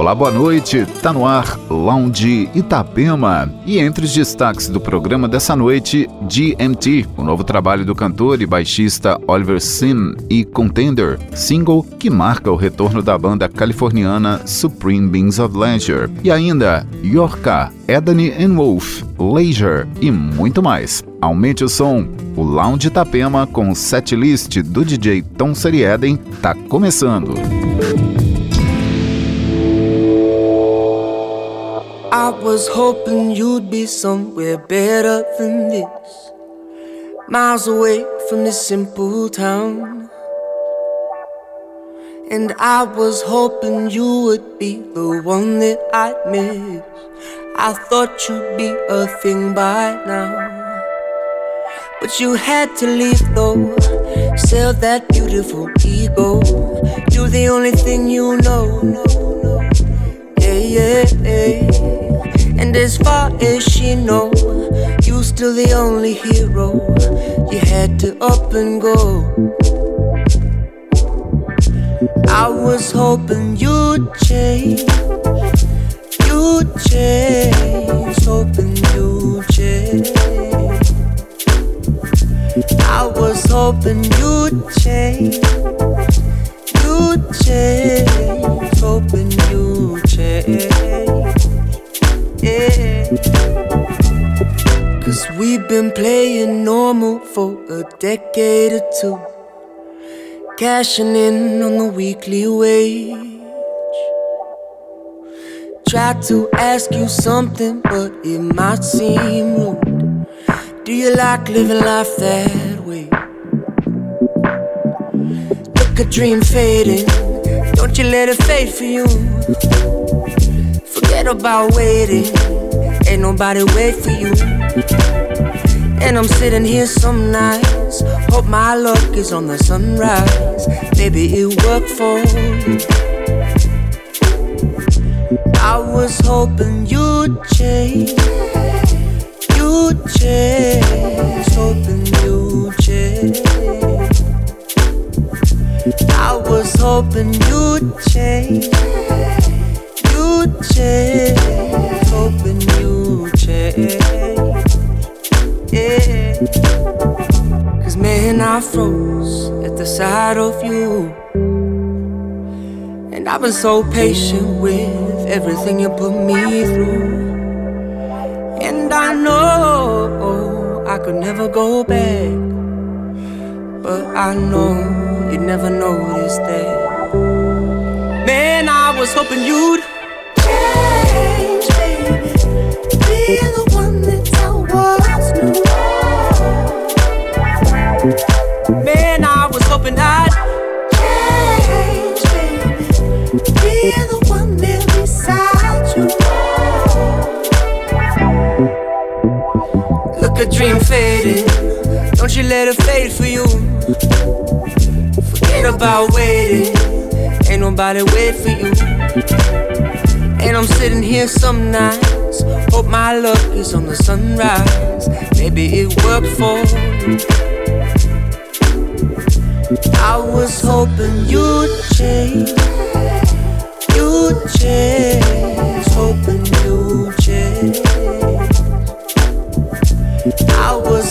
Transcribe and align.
Olá, 0.00 0.14
boa 0.14 0.30
noite. 0.30 0.86
Tá 1.02 1.12
no 1.12 1.26
ar 1.26 1.60
Lounge 1.68 2.48
Itapema. 2.54 3.52
E 3.66 3.78
entre 3.78 4.06
os 4.06 4.14
destaques 4.14 4.66
do 4.66 4.80
programa 4.80 5.28
dessa 5.28 5.54
noite, 5.54 6.08
GMT, 6.22 7.06
o 7.18 7.22
novo 7.22 7.44
trabalho 7.44 7.84
do 7.84 7.94
cantor 7.94 8.40
e 8.40 8.46
baixista 8.46 9.20
Oliver 9.28 9.60
Sim 9.60 10.14
e 10.30 10.42
Contender, 10.42 11.18
single 11.34 11.82
que 11.98 12.08
marca 12.08 12.50
o 12.50 12.56
retorno 12.56 13.02
da 13.02 13.18
banda 13.18 13.46
californiana 13.46 14.40
Supreme 14.46 15.06
Beings 15.06 15.38
of 15.38 15.54
Leisure. 15.54 16.10
E 16.24 16.30
ainda 16.30 16.86
Yorka, 17.04 17.70
Edany 17.86 18.32
and 18.42 18.54
Wolf, 18.54 19.02
Leisure 19.18 19.86
e 20.00 20.10
muito 20.10 20.62
mais. 20.62 21.04
Aumente 21.20 21.62
o 21.62 21.68
som. 21.68 22.08
O 22.36 22.42
Lounge 22.42 22.86
Itapema 22.86 23.46
com 23.46 23.74
setlist 23.74 24.62
do 24.62 24.82
DJ 24.82 25.20
Tom 25.36 25.54
Serieden 25.54 26.16
tá 26.40 26.54
começando. 26.70 27.69
I 32.12 32.30
was 32.30 32.66
hoping 32.66 33.30
you'd 33.30 33.70
be 33.70 33.86
somewhere 33.86 34.58
better 34.58 35.24
than 35.38 35.68
this. 35.68 36.32
Miles 37.28 37.68
away 37.68 38.04
from 38.28 38.42
this 38.42 38.66
simple 38.66 39.28
town. 39.28 40.10
And 42.28 42.52
I 42.58 42.82
was 42.82 43.22
hoping 43.22 43.90
you 43.90 44.22
would 44.22 44.58
be 44.58 44.78
the 44.92 45.22
one 45.22 45.60
that 45.60 45.78
I'd 45.92 46.18
miss. 46.32 46.82
I 47.56 47.72
thought 47.74 48.28
you'd 48.28 48.56
be 48.56 48.76
a 48.88 49.06
thing 49.22 49.54
by 49.54 50.02
now. 50.04 50.82
But 52.00 52.18
you 52.18 52.34
had 52.34 52.74
to 52.78 52.88
leave 52.88 53.22
though. 53.36 53.76
Sell 54.36 54.72
that 54.72 55.08
beautiful 55.10 55.70
ego. 55.84 56.40
Do 57.10 57.28
the 57.28 57.46
only 57.48 57.70
thing 57.70 58.08
you 58.08 58.36
know 58.38 58.80
yeah, 60.60 61.06
yeah. 61.22 61.99
And 62.70 62.76
as 62.76 62.98
far 62.98 63.36
as 63.42 63.64
she 63.64 63.96
know, 63.96 64.30
you're 65.02 65.24
still 65.24 65.52
the 65.52 65.72
only 65.76 66.14
hero. 66.14 66.74
You 67.50 67.58
had 67.58 67.98
to 67.98 68.16
up 68.22 68.54
and 68.54 68.80
go. 68.80 69.24
I 72.28 72.46
was 72.46 72.92
hoping 72.92 73.56
you'd 73.56 74.14
change, 74.22 74.82
you'd 76.28 76.70
change, 76.86 78.16
hoping 78.24 78.76
you'd 78.94 79.48
change. 79.50 80.12
I 82.86 83.10
was 83.16 83.44
hoping 83.50 84.04
you'd 84.20 84.70
change, 84.78 85.42
you'd 86.84 87.22
change, 87.42 88.78
hoping 88.78 89.32
you'd 89.50 90.06
Cause 95.02 95.26
we've 95.36 95.66
been 95.68 95.90
playing 95.90 96.62
normal 96.62 97.18
for 97.18 97.60
a 97.68 97.82
decade 97.98 98.74
or 98.74 98.88
two. 99.00 99.18
Cashing 100.56 101.16
in 101.16 101.60
on 101.60 101.78
the 101.78 101.86
weekly 101.86 102.46
wage. 102.46 103.16
Tried 105.88 106.22
to 106.28 106.48
ask 106.52 106.92
you 106.92 107.08
something, 107.08 107.80
but 107.80 108.12
it 108.24 108.38
might 108.38 108.84
seem 108.84 109.56
rude. 109.56 110.26
Do 110.84 110.92
you 110.92 111.12
like 111.16 111.48
living 111.48 111.80
life 111.80 112.16
that 112.18 112.78
way? 112.84 113.08
Look 115.78 115.98
a 115.98 116.04
dream 116.08 116.42
fading, 116.42 117.06
don't 117.74 117.98
you 117.98 118.04
let 118.04 118.28
it 118.28 118.40
fade 118.44 118.68
for 118.72 118.84
you. 118.84 119.08
Forget 120.86 121.26
about 121.26 121.74
waiting, 121.74 122.26
ain't 123.10 123.22
nobody 123.22 123.64
wait 123.74 123.96
for 123.96 124.10
you. 124.10 124.32
And 126.00 126.16
I'm 126.16 126.28
sitting 126.28 126.64
here 126.64 126.86
some 126.86 127.32
nights, 127.32 128.02
hope 128.30 128.46
my 128.46 128.74
luck 128.74 129.16
is 129.16 129.32
on 129.32 129.46
the 129.48 129.58
sunrise. 129.58 130.66
Maybe 130.96 131.24
it 131.34 131.48
worked 131.64 131.90
for 131.90 132.18
you. 132.18 132.78
I 135.60 135.78
was 135.78 136.20
hoping 136.20 136.86
you'd 136.86 137.42
change, 137.54 138.10
you'd 139.56 139.98
change, 140.18 141.46
hoping 141.54 142.06
you'd 142.22 142.78
change. 142.78 143.40
I 146.12 146.36
was 146.36 146.72
hoping 146.74 147.34
you'd 147.48 147.98
change 148.12 148.68
You'd 150.12 150.62
change, 150.74 151.69
Cause 157.82 157.96
man, 157.96 158.40
I 158.40 158.60
froze 158.60 159.48
at 159.64 159.76
the 159.76 159.86
sight 159.86 160.36
of 160.36 160.62
you. 160.62 161.14
And 163.12 163.28
I've 163.28 163.40
been 163.40 163.52
so 163.52 163.82
patient 163.90 164.60
with 164.60 165.26
everything 165.28 165.80
you 165.80 165.88
put 165.90 166.12
me 166.12 166.64
through. 166.64 167.30
And 168.60 168.92
I 168.92 169.14
know 169.14 170.84
I 170.86 170.98
could 170.98 171.16
never 171.16 171.48
go 171.48 171.84
back. 171.84 172.30
But 173.82 174.04
I 174.16 174.34
know 174.34 175.30
you 175.30 175.38
never 175.38 175.70
noticed 175.70 176.40
that. 176.40 177.14
Man, 178.26 178.68
I 178.68 178.98
was 178.98 179.14
hoping 179.14 179.42
you'd 179.44 179.82
dream 200.60 200.78
fading. 200.80 201.46
Don't 202.16 202.36
you 202.36 202.42
let 202.42 202.68
it 202.68 202.76
fade 202.82 203.10
for 203.10 203.24
you. 203.24 203.46
Forget 205.30 205.74
about 205.74 206.12
waiting. 206.12 206.76
Ain't 207.48 207.62
nobody 207.62 208.02
wait 208.02 208.34
for 208.34 208.50
you. 208.50 208.70
And 210.44 210.54
I'm 210.58 210.66
sitting 210.66 211.02
here 211.02 211.28
some 211.28 211.70
nights. 211.70 212.42
Hope 212.74 212.88
my 212.88 213.18
luck 213.18 213.42
is 213.54 213.72
on 213.72 213.86
the 213.86 213.96
sunrise. 213.96 215.08
Maybe 215.38 215.64
it 215.80 215.88
worked 216.04 216.28
for 216.38 216.58
you. 216.70 217.16
I 220.12 220.18
was 220.18 220.60
hoping 220.60 221.24
you'd 221.24 221.72
change. 221.96 222.50
You'd 223.96 224.38
change. 224.60 225.86
Hoping 225.96 226.44
you'd 226.62 227.19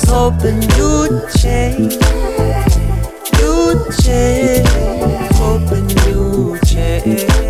hoping 0.09 0.61
you'd 0.77 1.29
change. 1.37 1.93
You'd 3.39 3.81
change. 4.01 4.67
Hoping 5.37 5.89
you'd 6.07 6.61
change. 6.65 7.48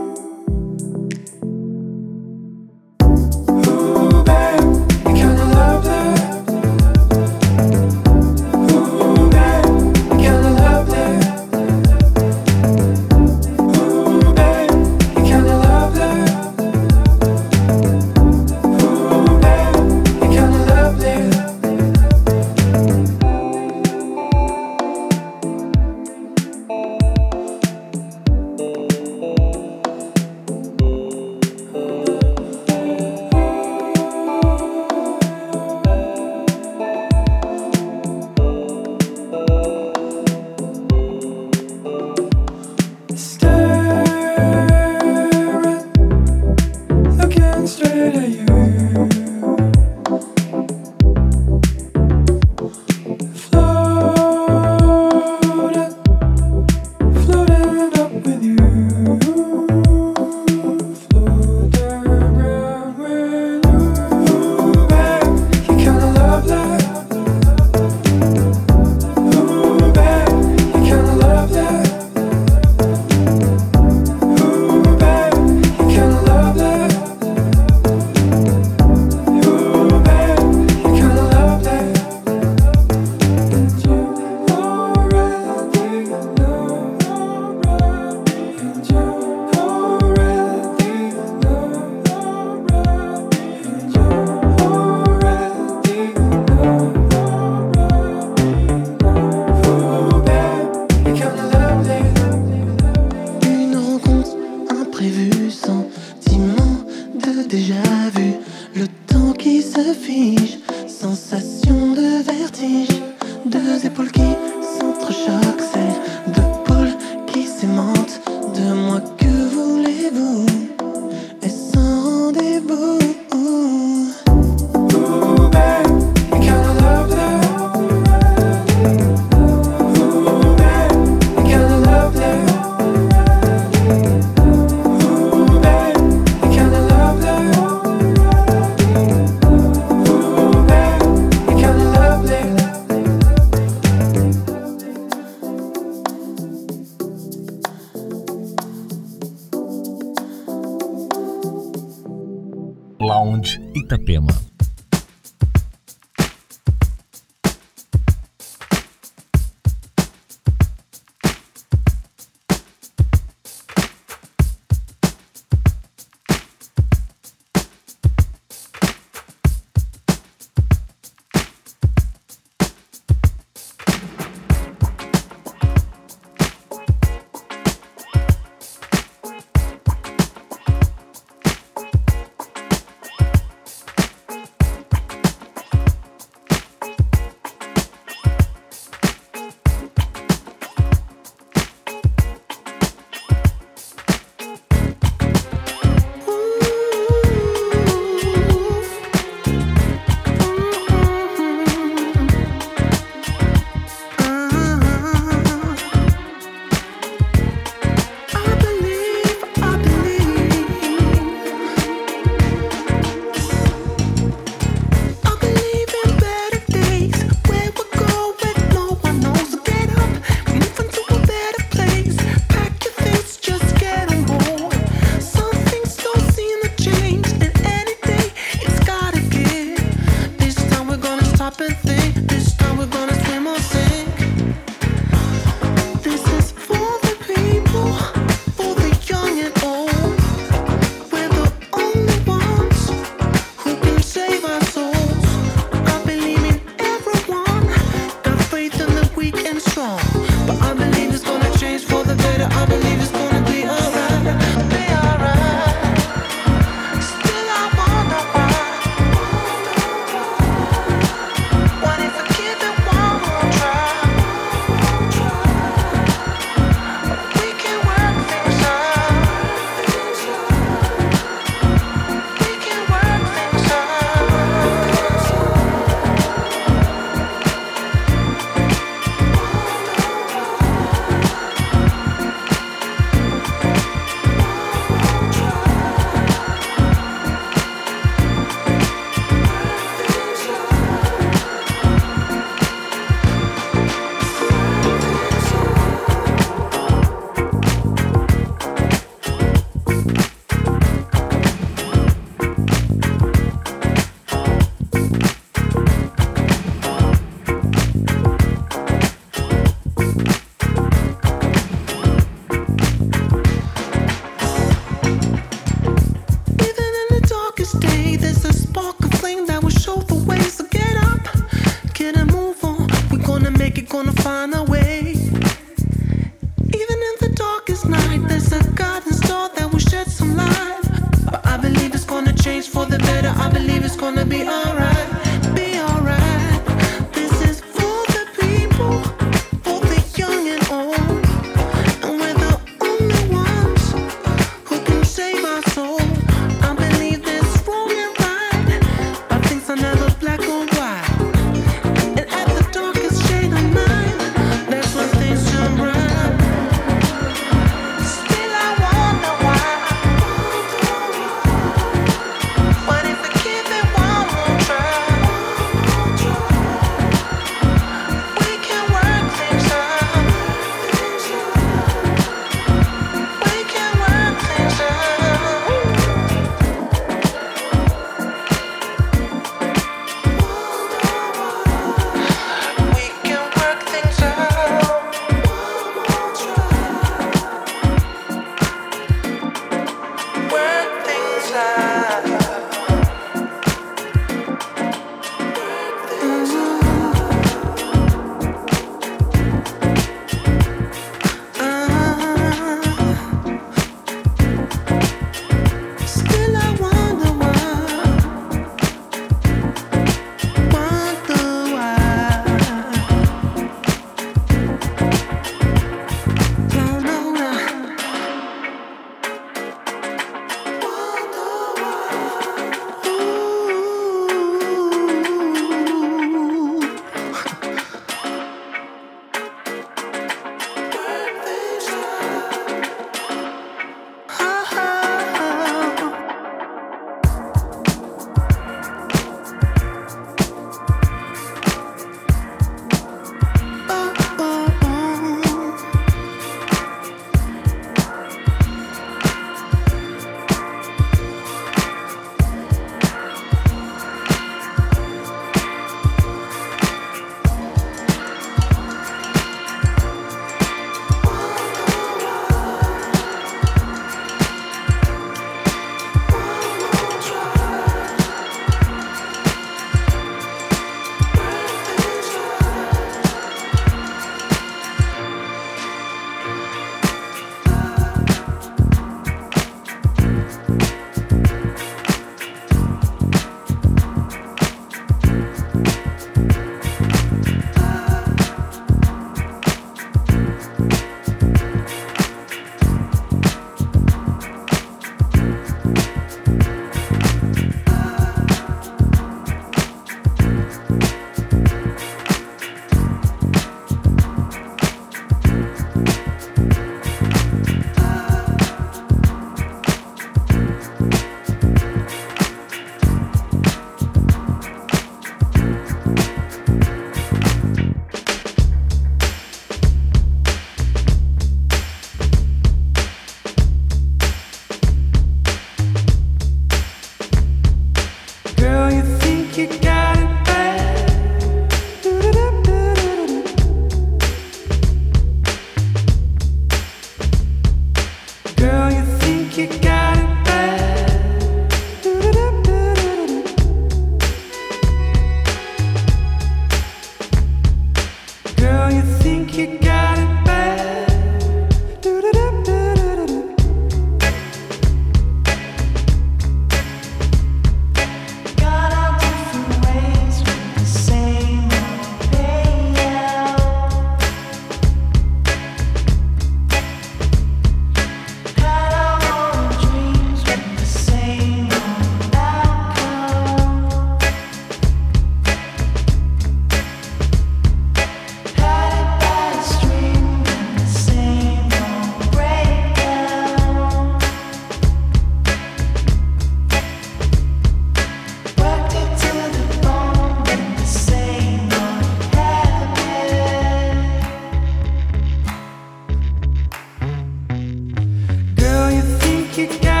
Kitty 599.51 599.85
out. 599.89 600.00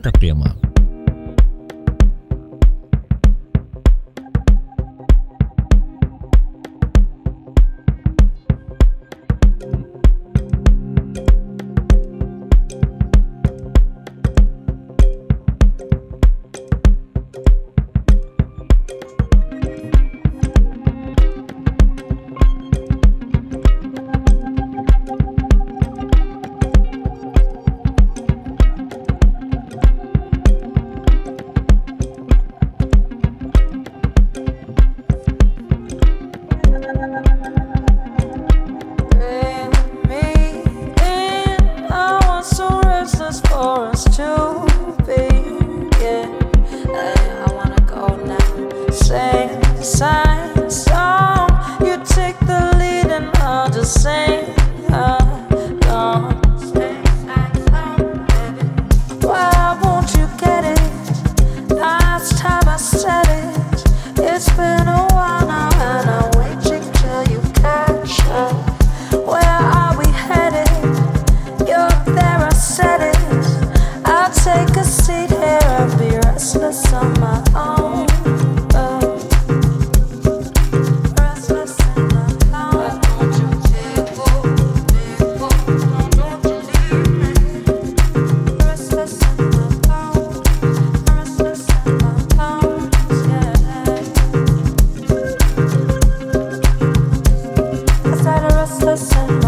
Itapema. 0.00 0.69
the 98.80 98.96
sun. 98.96 99.39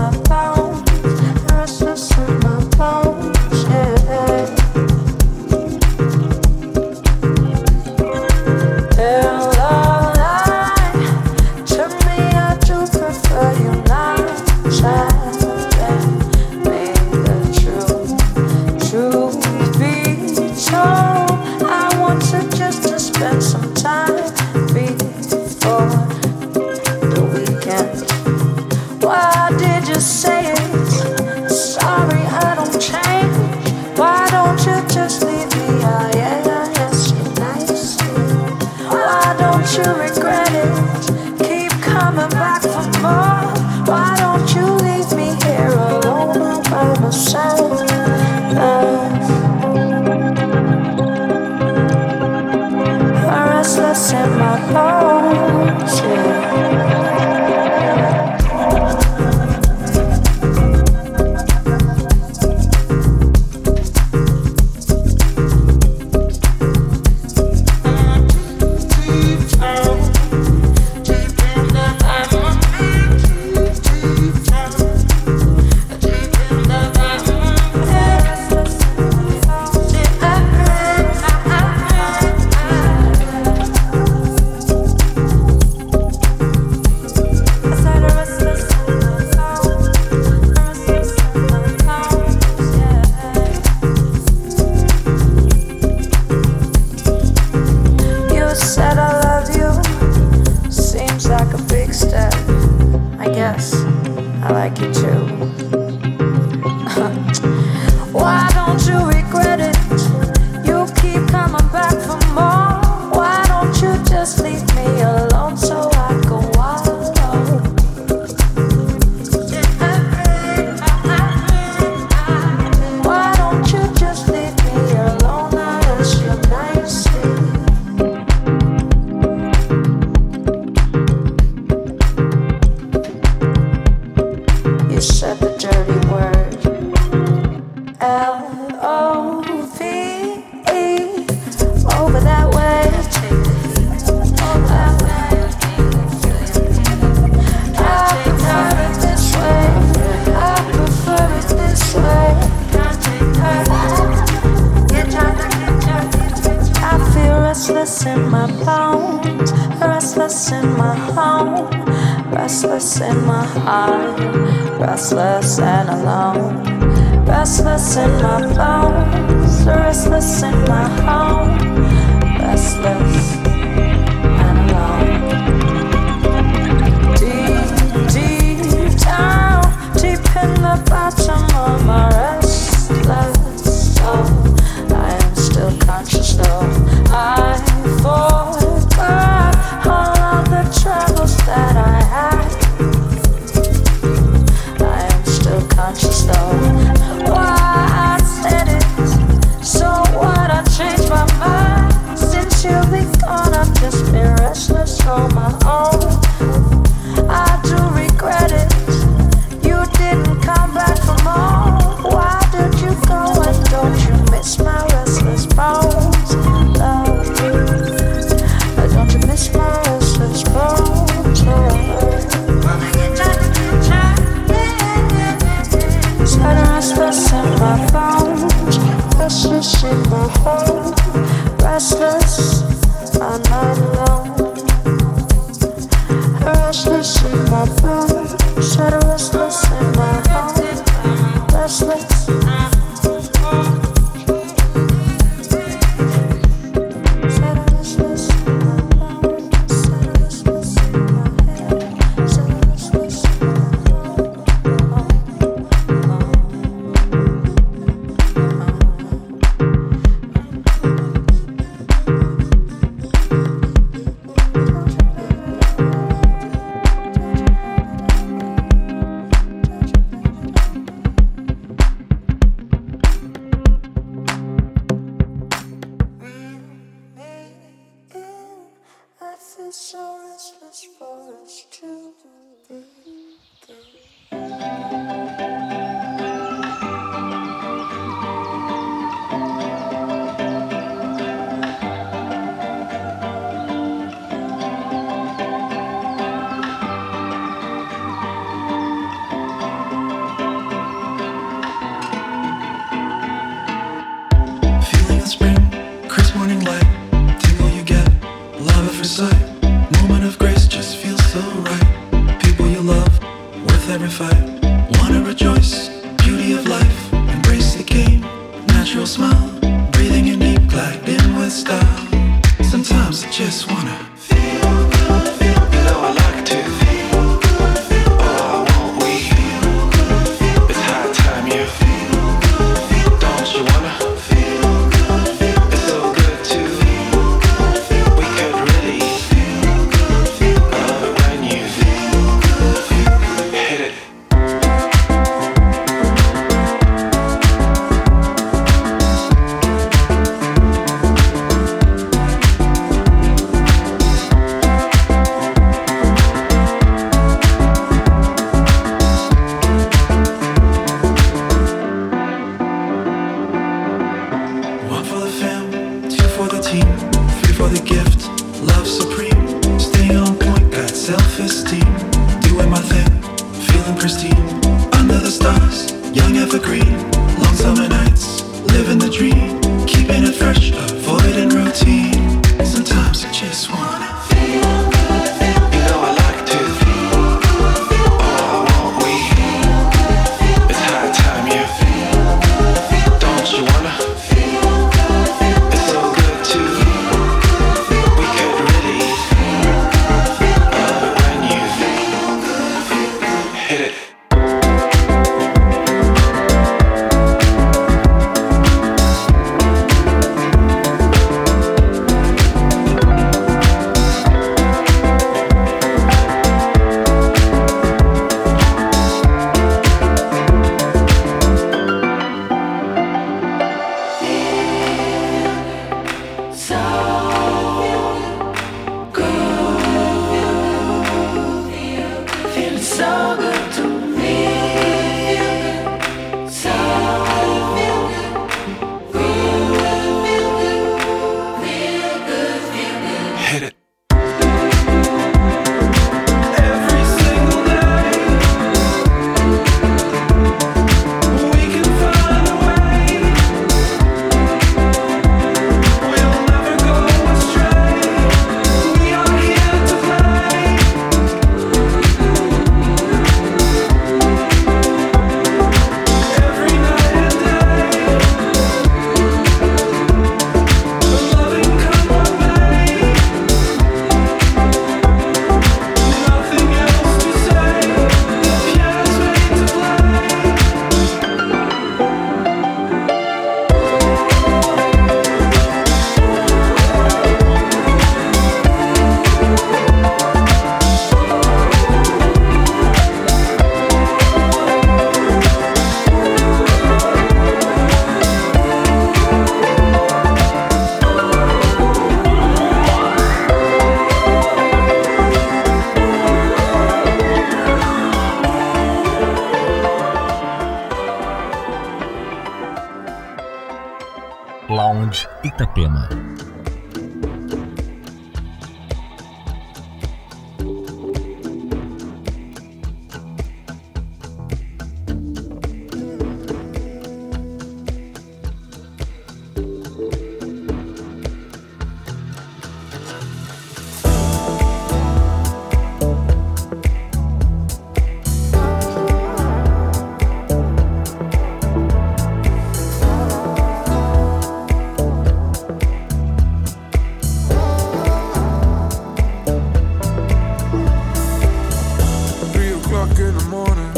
in 553.33 553.39
the 553.39 553.45
morning. 553.45 553.93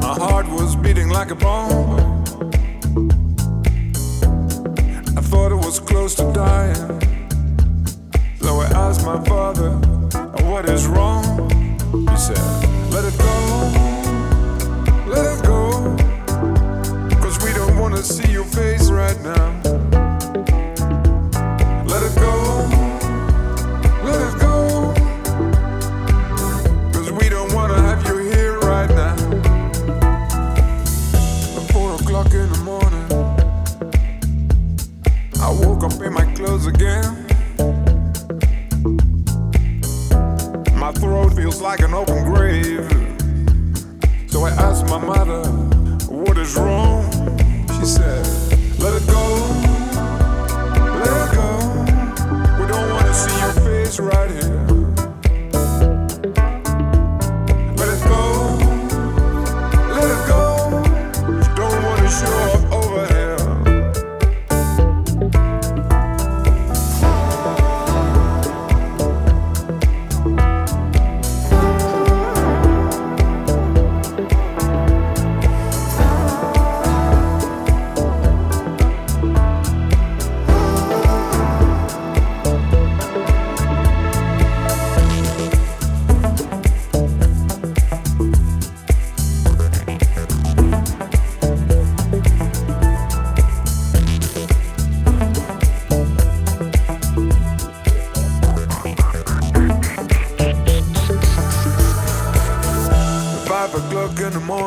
My 0.00 0.14
heart 0.14 0.48
was 0.48 0.74
beating 0.76 1.08
like 1.08 1.30
a 1.30 1.34
bomb. 1.34 1.77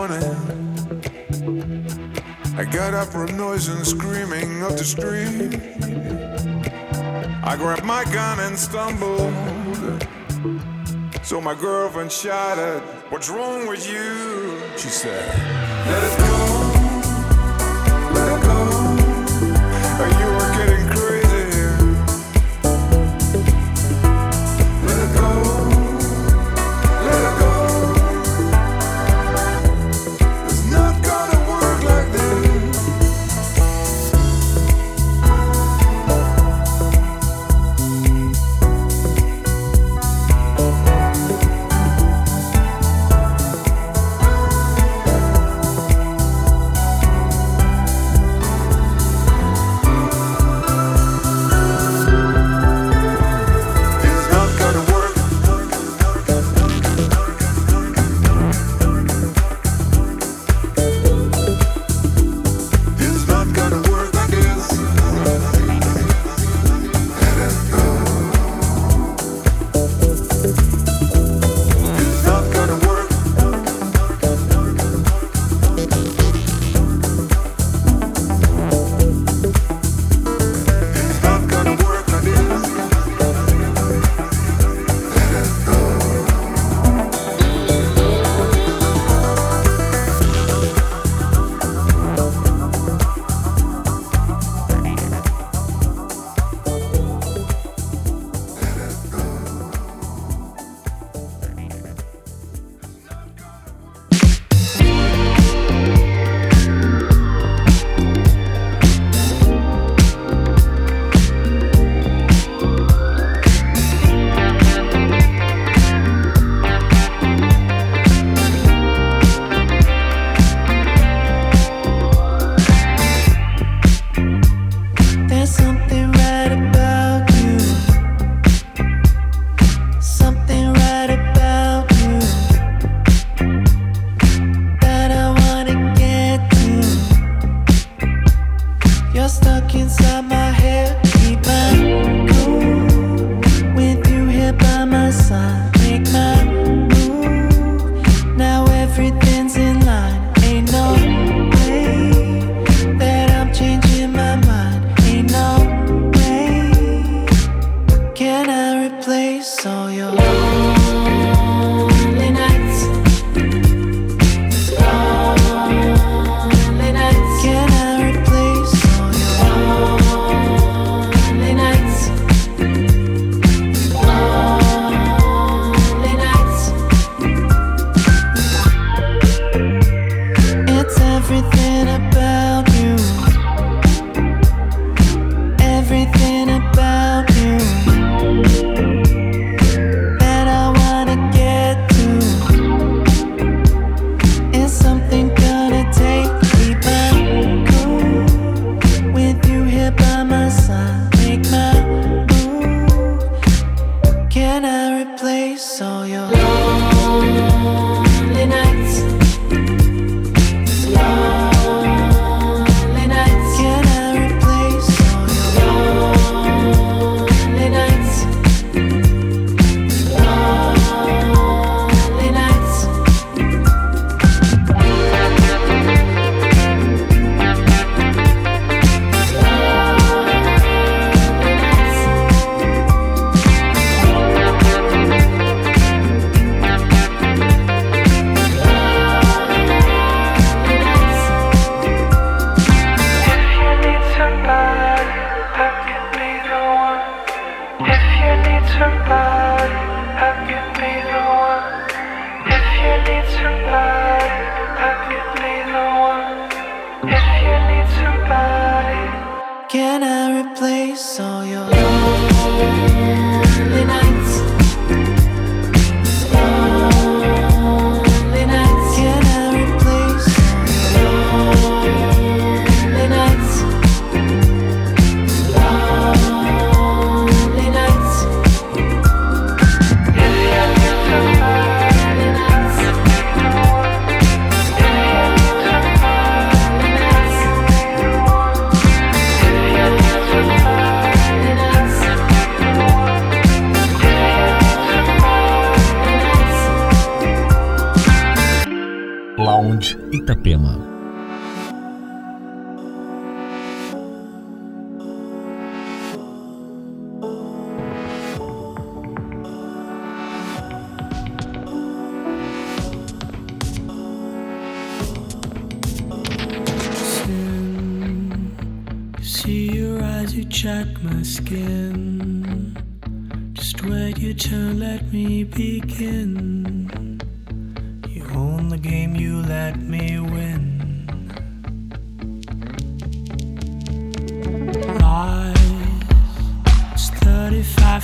morning. 0.08 0.24
I 2.58 2.66
got 2.66 2.96
up 2.96 3.10
from 3.10 3.38
noise 3.38 3.68
and 3.68 3.86
screaming 3.86 4.64
up 4.64 4.72
the 4.72 4.84
street. 4.84 5.62
I 7.44 7.56
grabbed 7.56 7.86
my 7.86 8.04
gun 8.06 8.40
and 8.40 8.58
stumbled. 8.58 9.32
So 11.22 11.40
my 11.40 11.54
girlfriend 11.54 12.12
shouted, 12.12 12.82
What's 13.10 13.30
wrong 13.30 13.68
with 13.68 13.88
you? 13.88 14.60
She 14.76 14.90
said, 14.90 15.38
Let 15.86 16.04
us 16.04 16.18
go. 16.18 16.51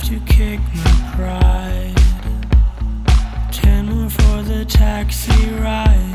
to 0.08 0.18
kick 0.20 0.58
my 0.74 1.12
pride. 1.14 1.94
Ten 3.52 3.84
more 3.90 4.08
for 4.08 4.42
the 4.42 4.64
taxi 4.64 5.50
ride. 5.50 6.07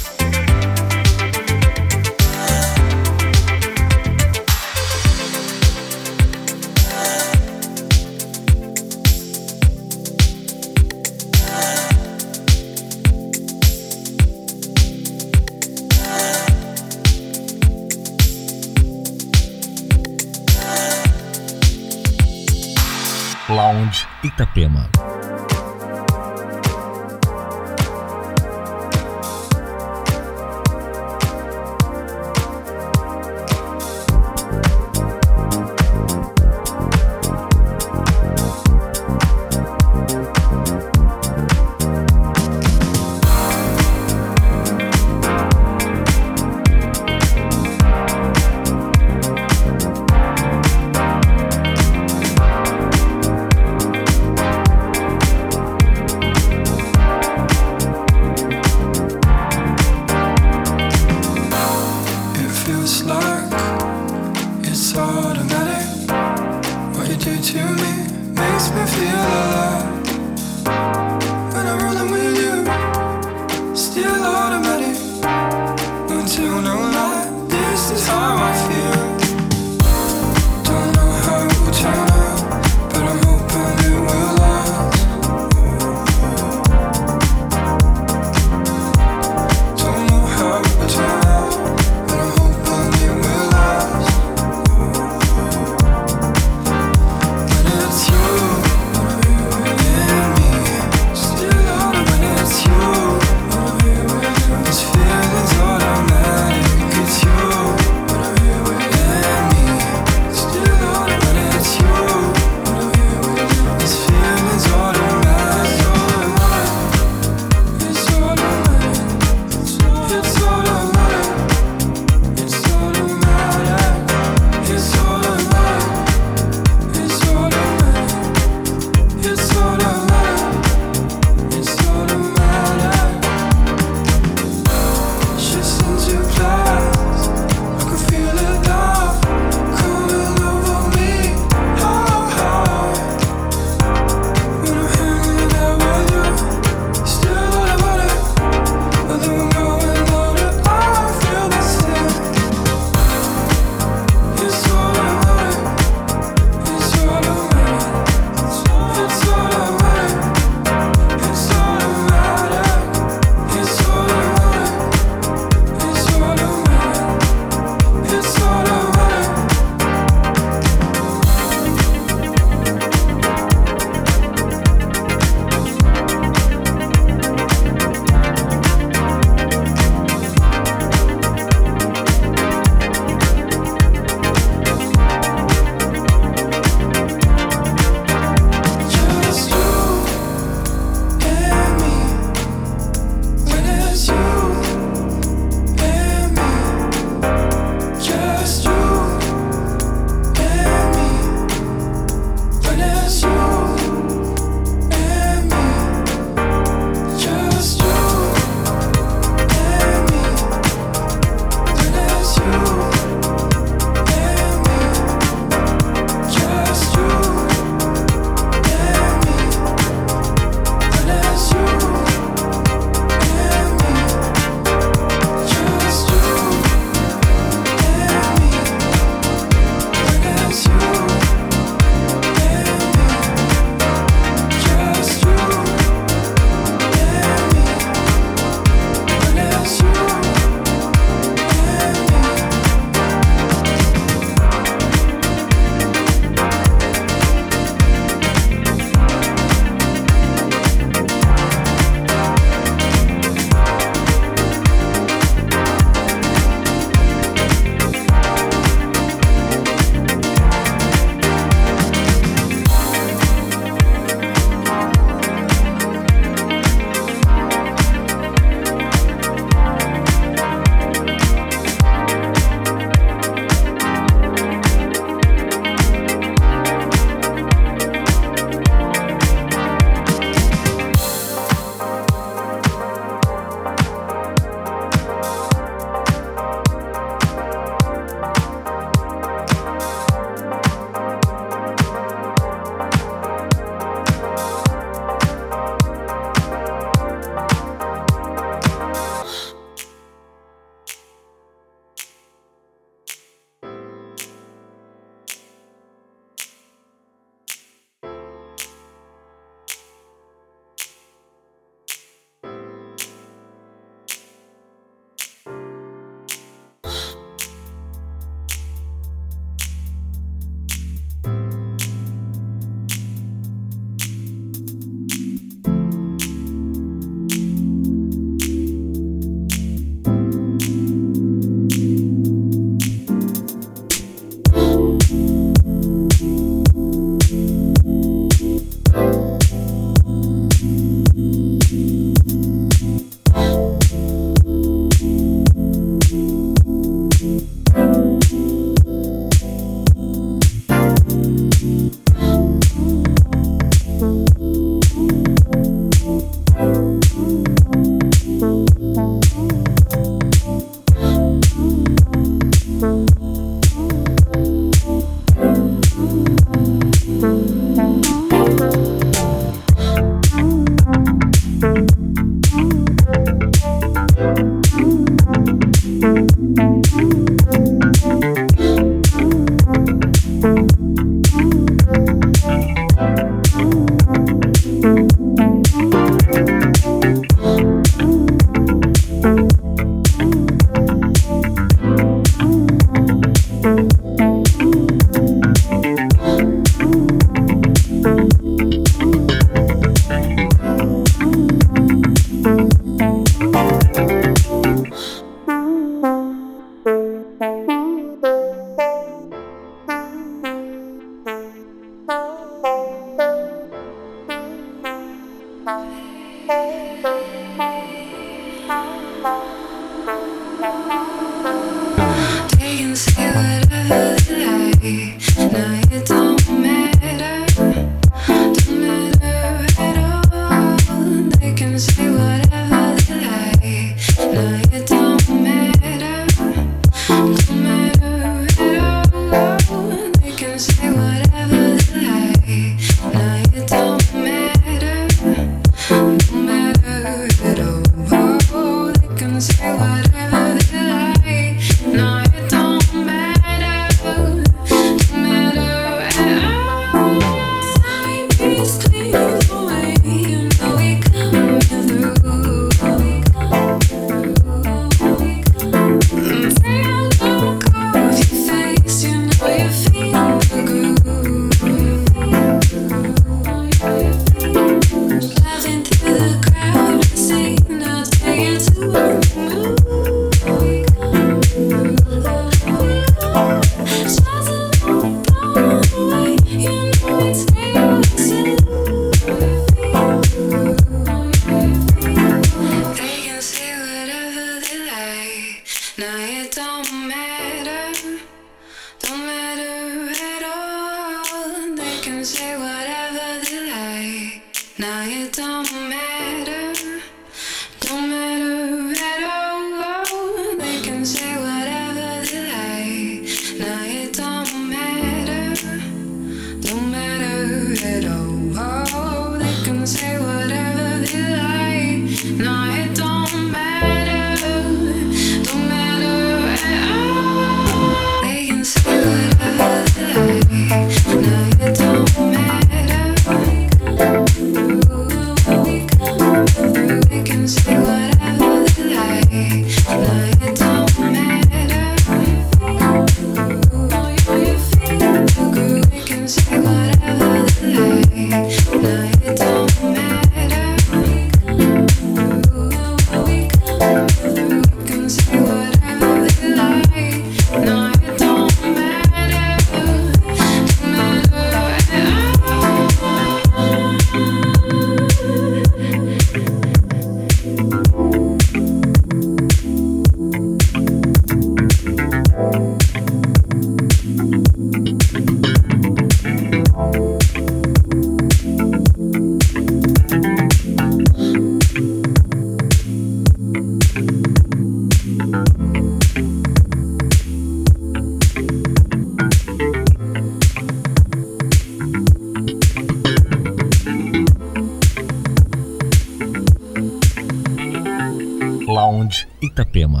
Sound 598.88 599.26
Itapema. 599.42 600.00